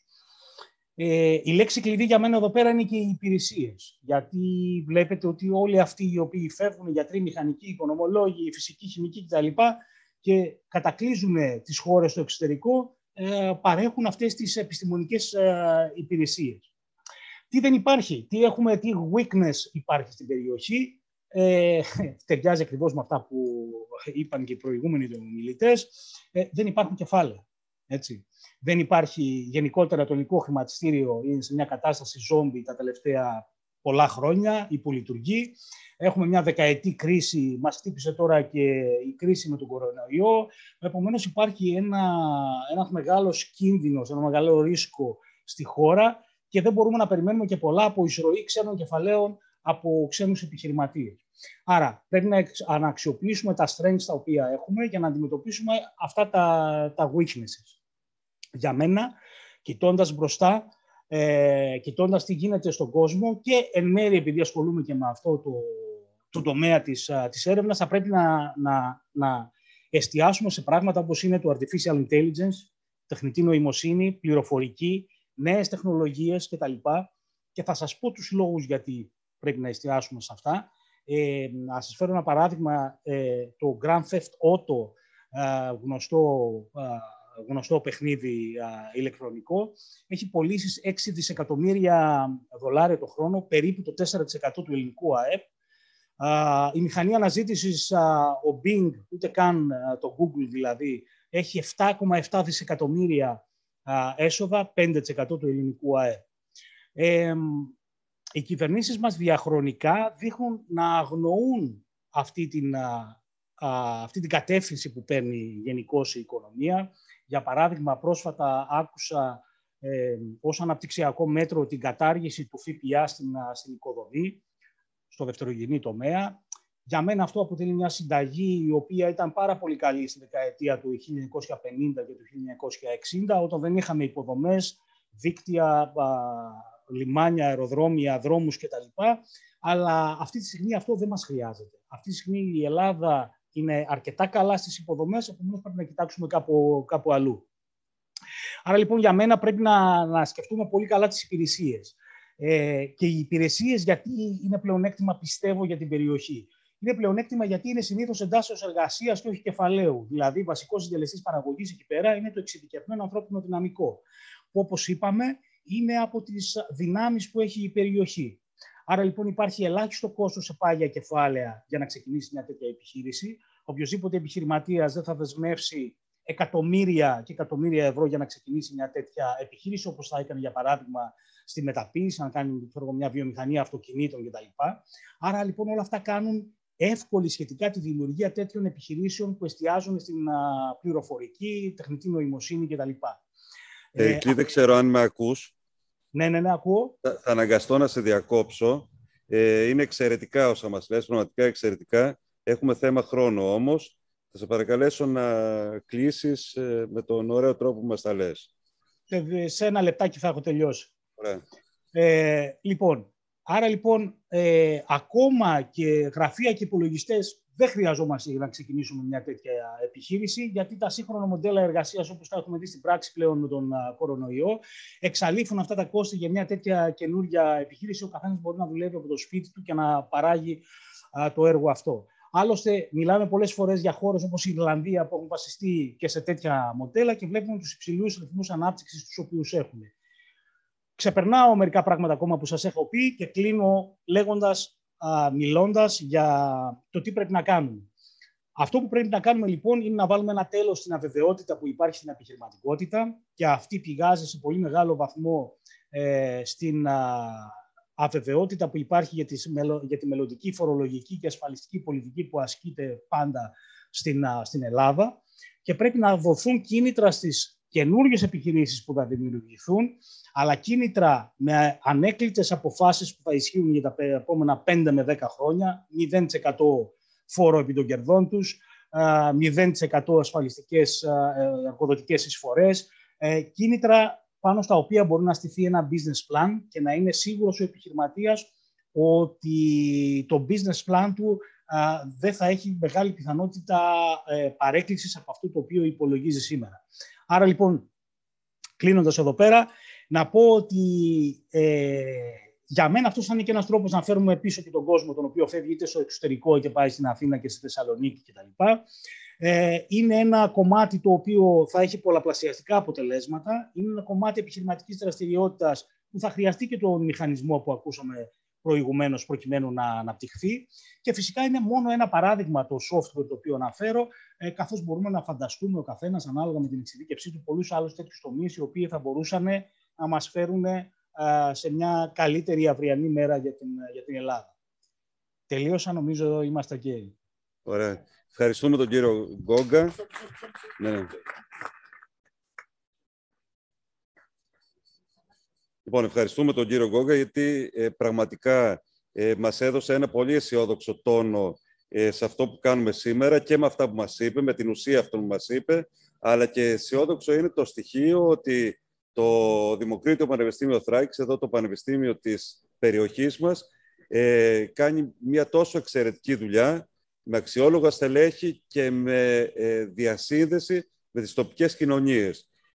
Ε, 0.97 1.39
η 1.43 1.53
λέξη 1.53 1.81
κλειδί 1.81 2.03
για 2.03 2.19
μένα 2.19 2.37
εδώ 2.37 2.49
πέρα 2.49 2.69
είναι 2.69 2.83
και 2.83 2.97
οι 2.97 3.09
υπηρεσίες. 3.09 3.99
Γιατί 4.01 4.37
βλέπετε 4.87 5.27
ότι 5.27 5.49
όλοι 5.49 5.79
αυτοί 5.79 6.11
οι 6.11 6.17
οποίοι 6.17 6.49
φεύγουν, 6.49 6.91
γιατροί, 6.91 7.21
μηχανικοί, 7.21 7.69
οικονομολόγοι, 7.69 8.53
φυσικοί, 8.53 8.87
χημικοί 8.87 9.25
κτλ. 9.25 9.47
και 10.19 10.55
κατακλείζουν 10.67 11.35
τις 11.63 11.79
χώρες 11.79 12.11
στο 12.11 12.21
εξωτερικό, 12.21 12.94
ε, 12.94 12.94
παρέχουν 13.61 14.05
αυτές 14.05 14.35
τις 14.35 14.55
επιστημονικές 14.55 15.33
ε, 15.33 15.91
υπηρεσίες. 15.95 16.73
Τι 17.47 17.59
δεν 17.59 17.73
υπάρχει, 17.73 18.25
τι 18.29 18.43
έχουμε, 18.43 18.77
τι 18.77 18.89
weakness 19.13 19.55
υπάρχει 19.71 20.11
στην 20.11 20.27
περιοχή, 20.27 21.01
ε, 21.27 21.81
ταιριάζει 22.25 22.61
ακριβώς 22.61 22.93
με 22.93 23.01
αυτά 23.01 23.25
που 23.25 23.45
είπαν 24.13 24.45
και 24.45 24.53
οι 24.53 24.57
προηγούμενοι 24.57 25.07
ομιλητές, 25.15 25.87
ε, 26.31 26.47
δεν 26.51 26.67
υπάρχουν 26.67 26.95
κεφάλαια. 26.95 27.45
Έτσι. 27.87 28.25
Δεν 28.59 28.79
υπάρχει 28.79 29.23
γενικότερα 29.23 30.05
το 30.05 30.13
ελληνικό 30.13 30.37
χρηματιστήριο, 30.37 31.21
είναι 31.25 31.41
σε 31.41 31.53
μια 31.53 31.65
κατάσταση 31.65 32.19
ζόμπι 32.19 32.61
τα 32.61 32.75
τελευταία 32.75 33.45
πολλά 33.85 34.07
χρόνια, 34.07 34.67
υπολειτουργεί. 34.69 35.53
Έχουμε 35.97 36.25
μια 36.25 36.41
δεκαετή 36.41 36.95
κρίση, 36.95 37.57
μας 37.61 37.77
χτύπησε 37.77 38.13
τώρα 38.13 38.41
και 38.41 38.61
η 39.07 39.13
κρίση 39.17 39.49
με 39.49 39.57
τον 39.57 39.67
κορονοϊό. 39.67 40.47
Επομένως 40.79 41.25
υπάρχει 41.25 41.75
ένα, 41.75 42.13
ένας 42.71 42.89
μεγάλος 42.89 43.43
κίνδυνος, 43.43 44.09
ένα 44.09 44.19
μεγάλο 44.19 44.61
ρίσκο 44.61 45.17
στη 45.43 45.63
χώρα 45.63 46.19
και 46.47 46.61
δεν 46.61 46.73
μπορούμε 46.73 46.97
να 46.97 47.07
περιμένουμε 47.07 47.45
και 47.45 47.57
πολλά 47.57 47.83
από 47.83 48.05
εισρωή 48.05 48.43
ξένων 48.43 48.75
κεφαλαίων 48.75 49.37
από 49.61 50.07
ξένους 50.09 50.41
επιχειρηματίες. 50.41 51.25
Άρα 51.63 52.05
πρέπει 52.09 52.27
να 52.27 52.43
αναξιοποιήσουμε 52.67 53.53
τα 53.53 53.67
strengths 53.67 54.03
τα 54.05 54.13
οποία 54.13 54.47
έχουμε 54.47 54.85
για 54.85 54.99
να 54.99 55.07
αντιμετωπίσουμε 55.07 55.73
αυτά 55.99 56.29
τα, 56.29 56.93
τα 56.95 57.11
weaknesses. 57.15 57.79
Για 58.51 58.73
μένα, 58.73 59.13
κοιτώντας 59.61 60.13
μπροστά, 60.13 60.69
ε, 61.07 61.77
κοιτώντας 61.81 62.25
τι 62.25 62.33
γίνεται 62.33 62.71
στον 62.71 62.89
κόσμο 62.89 63.39
και 63.41 63.69
εν 63.73 63.87
μέρει 63.87 64.17
επειδή 64.17 64.41
ασχολούμαι 64.41 64.81
και 64.81 64.95
με 64.95 65.07
αυτό 65.07 65.37
το, 65.37 65.51
το 66.29 66.41
τομέα 66.41 66.81
της, 66.81 67.11
της 67.29 67.45
έρευνας, 67.45 67.77
θα 67.77 67.87
πρέπει 67.87 68.09
να, 68.09 68.53
να, 68.57 69.05
να 69.11 69.51
εστιάσουμε 69.89 70.49
σε 70.49 70.61
πράγματα 70.61 70.99
όπως 70.99 71.23
είναι 71.23 71.39
το 71.39 71.49
artificial 71.49 72.05
intelligence, 72.05 72.57
τεχνητή 73.05 73.43
νοημοσύνη, 73.43 74.11
πληροφορική, 74.11 75.07
νέες 75.33 75.69
τεχνολογίες 75.69 76.49
κτλ. 76.49 76.73
Και 77.51 77.63
θα 77.63 77.73
σας 77.73 77.99
πω 77.99 78.11
τους 78.11 78.31
λόγους 78.31 78.65
γιατί 78.65 79.11
πρέπει 79.39 79.59
να 79.59 79.67
εστιάσουμε 79.67 80.21
σε 80.21 80.33
αυτά. 80.33 80.69
Ε, 81.05 81.47
να 81.65 81.81
σας 81.81 81.95
φέρω 81.95 82.11
ένα 82.11 82.23
παράδειγμα, 82.23 82.99
ε, 83.03 83.45
το 83.57 83.77
Grand 83.83 84.03
Theft 84.09 84.31
Auto, 84.49 84.91
ε, 85.29 85.71
γνωστό, 85.81 86.49
ε, 86.75 86.81
γνωστό 87.47 87.81
παιχνίδι 87.81 88.53
ηλεκτρονικό, 88.93 89.71
έχει 90.07 90.29
πωλήσει 90.29 90.81
6 90.85 90.91
δισεκατομμύρια 91.13 92.27
δολάρια 92.59 92.97
το 92.97 93.05
χρόνο, 93.05 93.41
περίπου 93.41 93.81
το 93.81 93.93
4% 94.57 94.63
του 94.63 94.73
ελληνικού 94.73 95.17
ΑΕΠ. 95.17 95.41
Η 96.73 96.81
μηχανή 96.81 97.15
αναζήτησης, 97.15 97.91
ο 98.43 98.61
Bing, 98.65 98.91
ούτε 99.09 99.27
καν 99.27 99.69
το 99.99 100.15
Google 100.19 100.47
δηλαδή, 100.49 101.03
έχει 101.29 101.61
7,7 101.77 102.41
δισεκατομμύρια 102.45 103.47
έσοδα, 104.15 104.73
5% 104.75 105.27
του 105.27 105.47
ελληνικού 105.47 105.99
ΑΕΠ. 105.99 106.23
Ε, 106.93 107.33
οι 108.31 108.41
κυβερνήσεις 108.41 108.99
μας 108.99 109.17
διαχρονικά 109.17 110.15
δείχνουν 110.17 110.61
να 110.67 110.97
αγνοούν 110.97 111.85
αυτή 112.09 112.47
την, 112.47 112.73
αυτή 113.55 114.19
την 114.19 114.29
κατεύθυνση 114.29 114.93
που 114.93 115.03
παίρνει 115.03 115.59
γενικώς 115.63 116.15
η 116.15 116.19
οικονομία. 116.19 116.91
Για 117.25 117.43
παράδειγμα, 117.43 117.97
πρόσφατα 117.97 118.67
άκουσα 118.69 119.41
ε, 119.79 120.17
ως 120.41 120.61
αναπτυξιακό 120.61 121.27
μέτρο 121.27 121.65
την 121.65 121.79
κατάργηση 121.79 122.47
του 122.47 122.57
ΦΠΑ 122.57 123.07
στην, 123.07 123.27
στην 123.53 123.73
οικοδομή, 123.73 124.43
στο 125.07 125.25
δευτερογενή 125.25 125.79
τομέα. 125.79 126.43
Για 126.83 127.01
μένα 127.01 127.23
αυτό 127.23 127.41
αποτελεί 127.41 127.73
μια 127.73 127.89
συνταγή 127.89 128.65
η 128.67 128.71
οποία 128.71 129.09
ήταν 129.09 129.33
πάρα 129.33 129.57
πολύ 129.57 129.75
καλή 129.75 130.07
στη 130.07 130.19
δεκαετία 130.19 130.79
του 130.79 130.89
1950 130.89 130.95
και 131.95 132.13
του 132.13 132.25
1960, 133.39 133.43
όταν 133.43 133.61
δεν 133.61 133.77
είχαμε 133.77 134.03
υποδομές, 134.03 134.77
δίκτυα, 135.21 135.93
λιμάνια, 136.89 137.47
αεροδρόμια, 137.47 138.19
δρόμους 138.19 138.57
κτλ. 138.57 139.03
Αλλά 139.59 140.17
αυτή 140.19 140.39
τη 140.39 140.45
στιγμή 140.45 140.75
αυτό 140.75 140.95
δεν 140.95 141.07
μας 141.07 141.25
χρειάζεται. 141.25 141.77
Αυτή 141.87 142.09
τη 142.09 142.15
στιγμή 142.15 142.39
η 142.39 142.65
Ελλάδα 142.65 143.29
είναι 143.55 143.85
αρκετά 143.87 144.27
καλά 144.27 144.57
στις 144.57 144.77
υποδομές, 144.77 145.27
επομένως 145.27 145.61
πρέπει 145.61 145.77
να 145.77 145.83
κοιτάξουμε 145.83 146.27
κάπου, 146.27 146.85
κάπου 146.87 147.13
αλλού. 147.13 147.49
Άρα 148.63 148.77
λοιπόν 148.77 148.99
για 148.99 149.13
μένα 149.13 149.37
πρέπει 149.37 149.61
να, 149.61 150.05
να 150.05 150.25
σκεφτούμε 150.25 150.67
πολύ 150.67 150.87
καλά 150.87 151.07
τις 151.07 151.23
υπηρεσίες. 151.23 151.95
Ε, 152.37 152.85
και 152.85 153.05
οι 153.05 153.17
υπηρεσίες 153.17 153.83
γιατί 153.83 154.11
είναι 154.43 154.59
πλεονέκτημα 154.59 155.17
πιστεύω 155.17 155.65
για 155.65 155.77
την 155.77 155.89
περιοχή. 155.89 156.47
Είναι 156.79 156.95
πλεονέκτημα 156.95 157.45
γιατί 157.45 157.69
είναι 157.69 157.81
συνήθως 157.81 158.21
εντάσσεως 158.21 158.63
εργασίας 158.63 159.21
και 159.21 159.27
όχι 159.27 159.41
κεφαλαίου. 159.41 160.07
Δηλαδή, 160.09 160.43
βασικός 160.43 160.83
συντελεστής 160.83 161.21
παραγωγής 161.21 161.71
εκεί 161.71 161.85
πέρα 161.85 162.15
είναι 162.15 162.31
το 162.31 162.39
εξειδικευμένο 162.39 163.03
ανθρώπινο 163.03 163.41
δυναμικό. 163.41 164.01
Που 164.51 164.59
όπως 164.59 164.87
είπαμε, 164.87 165.23
είναι 165.63 165.97
από 165.97 166.21
τις 166.21 166.55
δυνάμεις 166.75 167.31
που 167.31 167.39
έχει 167.39 167.63
η 167.63 167.69
περιοχή. 167.69 168.39
Άρα 168.87 169.03
λοιπόν 169.03 169.27
υπάρχει 169.27 169.63
ελάχιστο 169.63 170.09
κόστος 170.09 170.45
σε 170.45 170.55
πάγια 170.57 170.87
κεφάλαια 170.87 171.65
για 171.67 171.79
να 171.79 171.85
ξεκινήσει 171.85 172.29
μια 172.33 172.45
τέτοια 172.45 172.69
επιχείρηση. 172.69 173.37
Οποιοδήποτε 173.65 174.17
επιχειρηματίας 174.17 174.93
δεν 174.93 175.03
θα 175.03 175.15
δεσμεύσει 175.15 175.95
εκατομμύρια 176.23 177.21
και 177.25 177.33
εκατομμύρια 177.33 177.85
ευρώ 177.85 178.05
για 178.05 178.17
να 178.17 178.25
ξεκινήσει 178.25 178.73
μια 178.73 178.91
τέτοια 178.91 179.35
επιχείρηση, 179.41 179.87
όπως 179.87 180.07
θα 180.07 180.19
έκανε 180.19 180.39
για 180.39 180.51
παράδειγμα 180.51 181.13
στη 181.45 181.63
μεταποίηση, 181.63 182.21
να 182.21 182.29
κάνει 182.29 182.69
μια 182.95 183.09
βιομηχανία 183.09 183.61
αυτοκινήτων 183.61 184.25
κτλ. 184.25 184.45
Άρα 185.19 185.43
λοιπόν 185.43 185.67
όλα 185.67 185.81
αυτά 185.81 185.99
κάνουν 185.99 186.55
εύκολη 186.75 187.29
σχετικά 187.29 187.69
τη 187.69 187.79
δημιουργία 187.79 188.31
τέτοιων 188.31 188.65
επιχειρήσεων 188.65 189.37
που 189.37 189.45
εστιάζουν 189.45 189.99
στην 189.99 190.15
πληροφορική, 190.81 191.73
τεχνητή 191.75 192.09
νοημοσύνη 192.09 192.67
κτλ. 192.67 192.89
Ε, 193.91 194.19
ε, 194.25 194.33
δεν 194.33 194.45
ξέρω 194.45 194.73
αν 194.73 194.85
με 194.89 195.01
ακούς. 195.01 195.54
Ναι, 196.15 196.29
ναι, 196.29 196.39
ναι, 196.39 196.51
ακούω. 196.51 196.97
Θα, 197.01 197.19
θα 197.23 197.31
αναγκαστώ 197.31 197.77
να 197.77 197.87
σε 197.87 198.01
διακόψω. 198.01 198.89
Ε, 199.27 199.67
είναι 199.67 199.83
εξαιρετικά 199.83 200.49
όσα 200.49 200.69
μας 200.69 200.89
λες, 200.89 201.05
πραγματικά 201.05 201.43
εξαιρετικά. 201.43 202.19
Έχουμε 202.43 202.75
θέμα 202.75 203.01
χρόνου 203.01 203.43
όμως. 203.43 203.97
Θα 204.31 204.37
σε 204.37 204.45
παρακαλέσω 204.45 205.05
να 205.05 205.79
κλείσεις 205.79 206.53
ε, 206.53 206.87
με 206.89 207.01
τον 207.01 207.29
ωραίο 207.29 207.55
τρόπο 207.55 207.79
που 207.79 207.85
μας 207.85 208.01
τα 208.01 208.13
λες. 208.13 208.55
Σε 209.45 209.65
ένα 209.65 209.81
λεπτάκι 209.81 210.19
θα 210.19 210.27
έχω 210.27 210.41
τελειώσει. 210.41 210.91
Ωραία. 211.15 211.41
Ε, 211.91 212.51
λοιπόν, 212.61 213.13
άρα 213.43 213.67
λοιπόν, 213.67 214.15
ε, 214.27 214.79
ακόμα 214.87 215.61
και 215.61 215.89
γραφεία 215.89 216.53
και 216.53 216.63
υπολογιστές 216.63 217.44
δεν 217.55 217.67
χρειαζόμαστε 217.67 218.29
για 218.31 218.39
να 218.39 218.47
ξεκινήσουμε 218.47 219.03
μια 219.03 219.23
τέτοια 219.23 219.51
επιχείρηση, 219.83 220.45
γιατί 220.45 220.77
τα 220.77 220.89
σύγχρονα 220.89 221.25
μοντέλα 221.25 221.61
εργασίας, 221.61 222.09
όπως 222.09 222.27
τα 222.27 222.37
έχουμε 222.37 222.57
δει 222.57 222.65
στην 222.65 222.81
πράξη 222.81 223.13
πλέον 223.13 223.39
με 223.39 223.47
τον 223.47 223.69
κορονοϊό, 223.97 224.59
εξαλείφουν 224.99 225.59
αυτά 225.59 225.75
τα 225.75 225.85
κόστη 225.85 226.15
για 226.15 226.29
μια 226.29 226.45
τέτοια 226.45 226.89
καινούργια 226.89 227.57
επιχείρηση. 227.61 228.03
Ο 228.03 228.07
καθένας 228.07 228.39
μπορεί 228.39 228.57
να 228.57 228.67
δουλεύει 228.67 228.95
από 228.95 229.07
το 229.07 229.17
σπίτι 229.17 229.51
του 229.51 229.61
και 229.61 229.73
να 229.73 230.03
παράγει 230.03 230.61
το 231.33 231.45
έργο 231.45 231.69
αυτό. 231.69 232.05
Άλλωστε, 232.31 232.89
μιλάμε 232.91 233.27
πολλές 233.27 233.53
φορές 233.53 233.81
για 233.81 233.91
χώρες 233.91 234.23
όπως 234.23 234.45
η 234.45 234.49
Ιρλανδία 234.49 235.07
που 235.07 235.15
έχουν 235.15 235.27
βασιστεί 235.27 235.95
και 235.97 236.07
σε 236.07 236.21
τέτοια 236.21 236.73
μοντέλα 236.75 237.13
και 237.13 237.27
βλέπουμε 237.27 237.57
τους 237.57 237.73
υψηλούς 237.73 238.17
ρυθμούς 238.17 238.49
ανάπτυξης 238.49 239.05
τους 239.05 239.17
οποίους 239.17 239.53
έχουν. 239.53 239.79
Ξεπερνάω 240.95 241.55
μερικά 241.55 241.83
πράγματα 241.83 242.13
ακόμα 242.13 242.37
που 242.37 242.45
σας 242.45 242.65
έχω 242.65 242.87
πει 242.87 243.15
και 243.15 243.25
κλείνω 243.25 243.97
λέγοντας, 244.05 244.67
α, 244.67 244.84
μιλώντας 245.33 245.99
για 245.99 246.27
το 246.89 247.01
τι 247.01 247.11
πρέπει 247.11 247.31
να 247.31 247.41
κάνουμε. 247.41 247.89
Αυτό 248.57 248.79
που 248.79 248.87
πρέπει 248.87 249.07
να 249.07 249.19
κάνουμε 249.19 249.47
λοιπόν 249.47 249.81
είναι 249.81 249.95
να 249.95 250.07
βάλουμε 250.07 250.31
ένα 250.31 250.47
τέλος 250.47 250.79
στην 250.79 250.93
αβεβαιότητα 250.93 251.57
που 251.57 251.67
υπάρχει 251.67 251.97
στην 251.97 252.09
επιχειρηματικότητα 252.09 253.19
και 253.33 253.47
αυτή 253.47 253.79
πηγάζει 253.79 254.25
σε 254.25 254.39
πολύ 254.39 254.57
μεγάλο 254.57 254.95
βαθμό 254.95 255.57
ε, 255.89 256.41
στην 256.43 256.87
α, 256.87 257.27
αβεβαιότητα 257.95 258.69
που 258.69 258.77
υπάρχει 258.77 259.15
για, 259.15 259.25
τις, 259.25 259.51
για 259.87 259.97
τη 259.97 260.07
μελλοντική 260.07 260.53
φορολογική 260.53 261.17
και 261.17 261.27
ασφαλιστική 261.27 261.79
πολιτική 261.79 262.23
που 262.23 262.39
ασκείται 262.39 263.03
πάντα 263.07 263.51
στην, 263.89 264.23
στην 264.43 264.63
Ελλάδα 264.63 265.21
και 265.61 265.75
πρέπει 265.75 265.97
να 265.97 266.17
δοθούν 266.17 266.61
κίνητρα 266.61 267.11
στις 267.11 267.54
καινούργιες 267.75 268.23
επιχειρήσεις 268.23 268.83
που 268.83 268.93
θα 268.93 269.05
δημιουργηθούν 269.05 269.89
αλλά 270.33 270.55
κίνητρα 270.55 271.33
με 271.37 271.79
ανέκλητες 271.83 272.51
αποφάσεις 272.51 273.15
που 273.15 273.21
θα 273.23 273.33
ισχύουν 273.33 273.73
για 273.73 273.81
τα 273.81 274.03
επόμενα 274.03 274.63
5 274.65 274.91
με 274.91 275.05
10 275.07 275.17
χρόνια, 275.37 275.87
0% 276.11 276.55
φόρο 277.25 277.59
επί 277.59 277.73
των 277.73 277.85
κερδών 277.85 278.29
τους, 278.29 278.59
0% 278.89 280.19
ασφαλιστικές 280.19 281.03
εργοδοτικές 281.67 282.25
εισφορές, 282.25 282.89
ε, 283.17 283.41
κίνητρα 283.41 284.25
πάνω 284.39 284.61
στα 284.61 284.75
οποία 284.75 285.05
μπορεί 285.05 285.23
να 285.23 285.33
στηθεί 285.33 285.65
ένα 285.65 285.87
business 285.91 286.35
plan 286.35 286.49
και 286.69 286.81
να 286.81 286.93
είναι 286.93 287.11
σίγουρος 287.11 287.59
ο 287.59 287.63
επιχειρηματίας 287.63 288.45
ότι 288.91 290.25
το 290.27 290.45
business 290.49 290.91
plan 290.91 291.11
του 291.15 291.39
δεν 292.19 292.33
θα 292.33 292.45
έχει 292.45 292.77
μεγάλη 292.81 293.11
πιθανότητα 293.11 293.79
ε, 294.25 294.49
παρέκκλησης 294.57 295.15
από 295.17 295.31
αυτό 295.31 295.51
το 295.51 295.59
οποίο 295.59 295.83
υπολογίζει 295.83 296.39
σήμερα. 296.39 296.85
Άρα 297.25 297.45
λοιπόν, 297.45 297.91
κλείνοντας 298.75 299.17
εδώ 299.17 299.33
πέρα, 299.33 299.67
να 300.07 300.29
πω 300.29 300.49
ότι 300.49 300.83
ε, 301.49 302.03
για 302.65 302.89
μένα 302.89 303.07
αυτός 303.07 303.25
θα 303.25 303.33
είναι 303.33 303.43
και 303.43 303.51
ένας 303.51 303.65
τρόπος 303.65 303.91
να 303.91 304.03
φέρουμε 304.03 304.35
πίσω 304.35 304.61
και 304.61 304.69
τον 304.69 304.85
κόσμο, 304.85 305.13
τον 305.13 305.25
οποίο 305.25 305.47
φεύγει 305.47 305.71
είτε 305.71 305.85
στο 305.85 305.99
εξωτερικό 305.99 306.55
είτε 306.55 306.69
πάει 306.69 306.89
στην 306.89 307.05
Αθήνα 307.05 307.37
και 307.37 307.49
στη 307.49 307.59
Θεσσαλονίκη 307.59 308.23
κτλ. 308.31 308.63
Ε, 309.37 309.77
είναι 309.87 310.19
ένα 310.19 310.47
κομμάτι 310.47 310.99
το 310.99 311.11
οποίο 311.11 311.67
θα 311.69 311.81
έχει 311.81 311.99
πολλαπλασιαστικά 312.01 312.75
αποτελέσματα. 312.75 313.71
Είναι 313.73 313.91
ένα 313.91 314.01
κομμάτι 314.01 314.39
επιχειρηματικής 314.39 314.97
δραστηριότητας 314.97 315.87
που 316.11 316.19
θα 316.19 316.29
χρειαστεί 316.29 316.67
και 316.67 316.77
τον 316.77 317.03
μηχανισμό 317.03 317.59
που 317.59 317.71
ακούσαμε 317.71 318.29
προηγουμένως 318.65 319.25
προκειμένου 319.25 319.71
να 319.71 319.83
αναπτυχθεί. 319.83 320.67
Και 321.01 321.13
φυσικά 321.13 321.43
είναι 321.43 321.59
μόνο 321.59 321.91
ένα 321.91 322.09
παράδειγμα 322.09 322.65
το 322.65 322.75
software 322.75 323.27
το 323.27 323.33
οποίο 323.33 323.55
αναφέρω, 323.55 324.07
ε, 324.37 324.49
καθώς 324.49 324.83
μπορούμε 324.83 325.09
να 325.09 325.21
φανταστούμε 325.21 325.79
ο 325.79 325.83
καθένας 325.83 326.27
ανάλογα 326.27 326.59
με 326.59 326.67
την 326.67 326.79
εξειδίκευσή 326.79 327.31
του 327.31 327.43
πολλούς 327.43 327.71
άλλους 327.71 327.95
τέτοιους 327.95 328.19
τομείς 328.21 328.55
οι 328.55 328.61
οποίοι 328.61 328.87
θα 328.87 328.99
μπορούσαν 328.99 329.47
να 329.95 330.07
μας 330.07 330.29
φέρουν 330.29 330.65
σε 331.51 331.71
μια 331.71 332.11
καλύτερη 332.15 332.67
αυριανή 332.67 333.09
μέρα 333.09 333.37
για 333.37 333.57
την, 333.57 333.67
για 333.93 334.03
την 334.03 334.15
Ελλάδα. 334.15 334.55
Τελείωσα, 335.45 335.93
νομίζω 335.93 336.41
είμαστε 336.41 336.77
και. 336.77 336.91
Ωραία. 337.63 338.03
Ευχαριστούμε 338.29 338.77
τον 338.77 338.87
κύριο 338.87 339.27
Γκόγκα. 339.43 339.93
ναι, 340.77 340.91
ναι. 340.91 341.07
Λοιπόν, 345.87 346.05
ευχαριστούμε 346.05 346.53
τον 346.53 346.67
κύριο 346.67 346.87
Γκόγκα 346.87 347.15
γιατί 347.15 347.71
ε, 347.73 347.89
πραγματικά 347.89 348.83
ε, 349.11 349.33
μας 349.37 349.61
έδωσε 349.61 349.93
ένα 349.93 350.09
πολύ 350.09 350.33
αισιόδοξο 350.33 351.01
τόνο 351.01 351.59
ε, 351.87 352.11
σε 352.11 352.25
αυτό 352.25 352.47
που 352.47 352.59
κάνουμε 352.59 352.91
σήμερα 352.91 353.39
και 353.39 353.57
με 353.57 353.65
αυτά 353.65 353.89
που 353.89 353.95
μας 353.95 354.19
είπε, 354.19 354.41
με 354.41 354.53
την 354.53 354.69
ουσία 354.69 354.99
αυτό 354.99 355.17
που 355.17 355.25
μας 355.25 355.49
είπε, 355.49 355.87
αλλά 356.19 356.45
και 356.45 356.69
αισιόδοξο 356.69 357.33
είναι 357.33 357.49
το 357.49 357.65
στοιχείο 357.65 358.27
ότι 358.27 358.79
το 359.13 359.77
Δημοκρίτιο 359.77 360.27
Πανεπιστήμιο 360.27 360.81
Θράκης, 360.81 361.17
εδώ 361.17 361.37
το 361.37 361.47
Πανεπιστήμιο 361.47 362.17
της 362.17 362.63
περιοχής 362.79 363.37
μας, 363.37 363.69
ε, 364.07 364.65
κάνει 364.73 365.13
μια 365.19 365.49
τόσο 365.49 365.77
εξαιρετική 365.77 366.35
δουλειά 366.35 366.89
με 367.23 367.37
αξιόλογα 367.37 367.89
στελέχη 367.89 368.63
και 368.67 368.91
με 368.91 369.39
ε, 369.55 369.85
διασύνδεση 369.85 370.89
με 371.11 371.21
τις 371.21 371.33
τοπικές 371.33 371.75
κοινωνίες. 371.75 372.49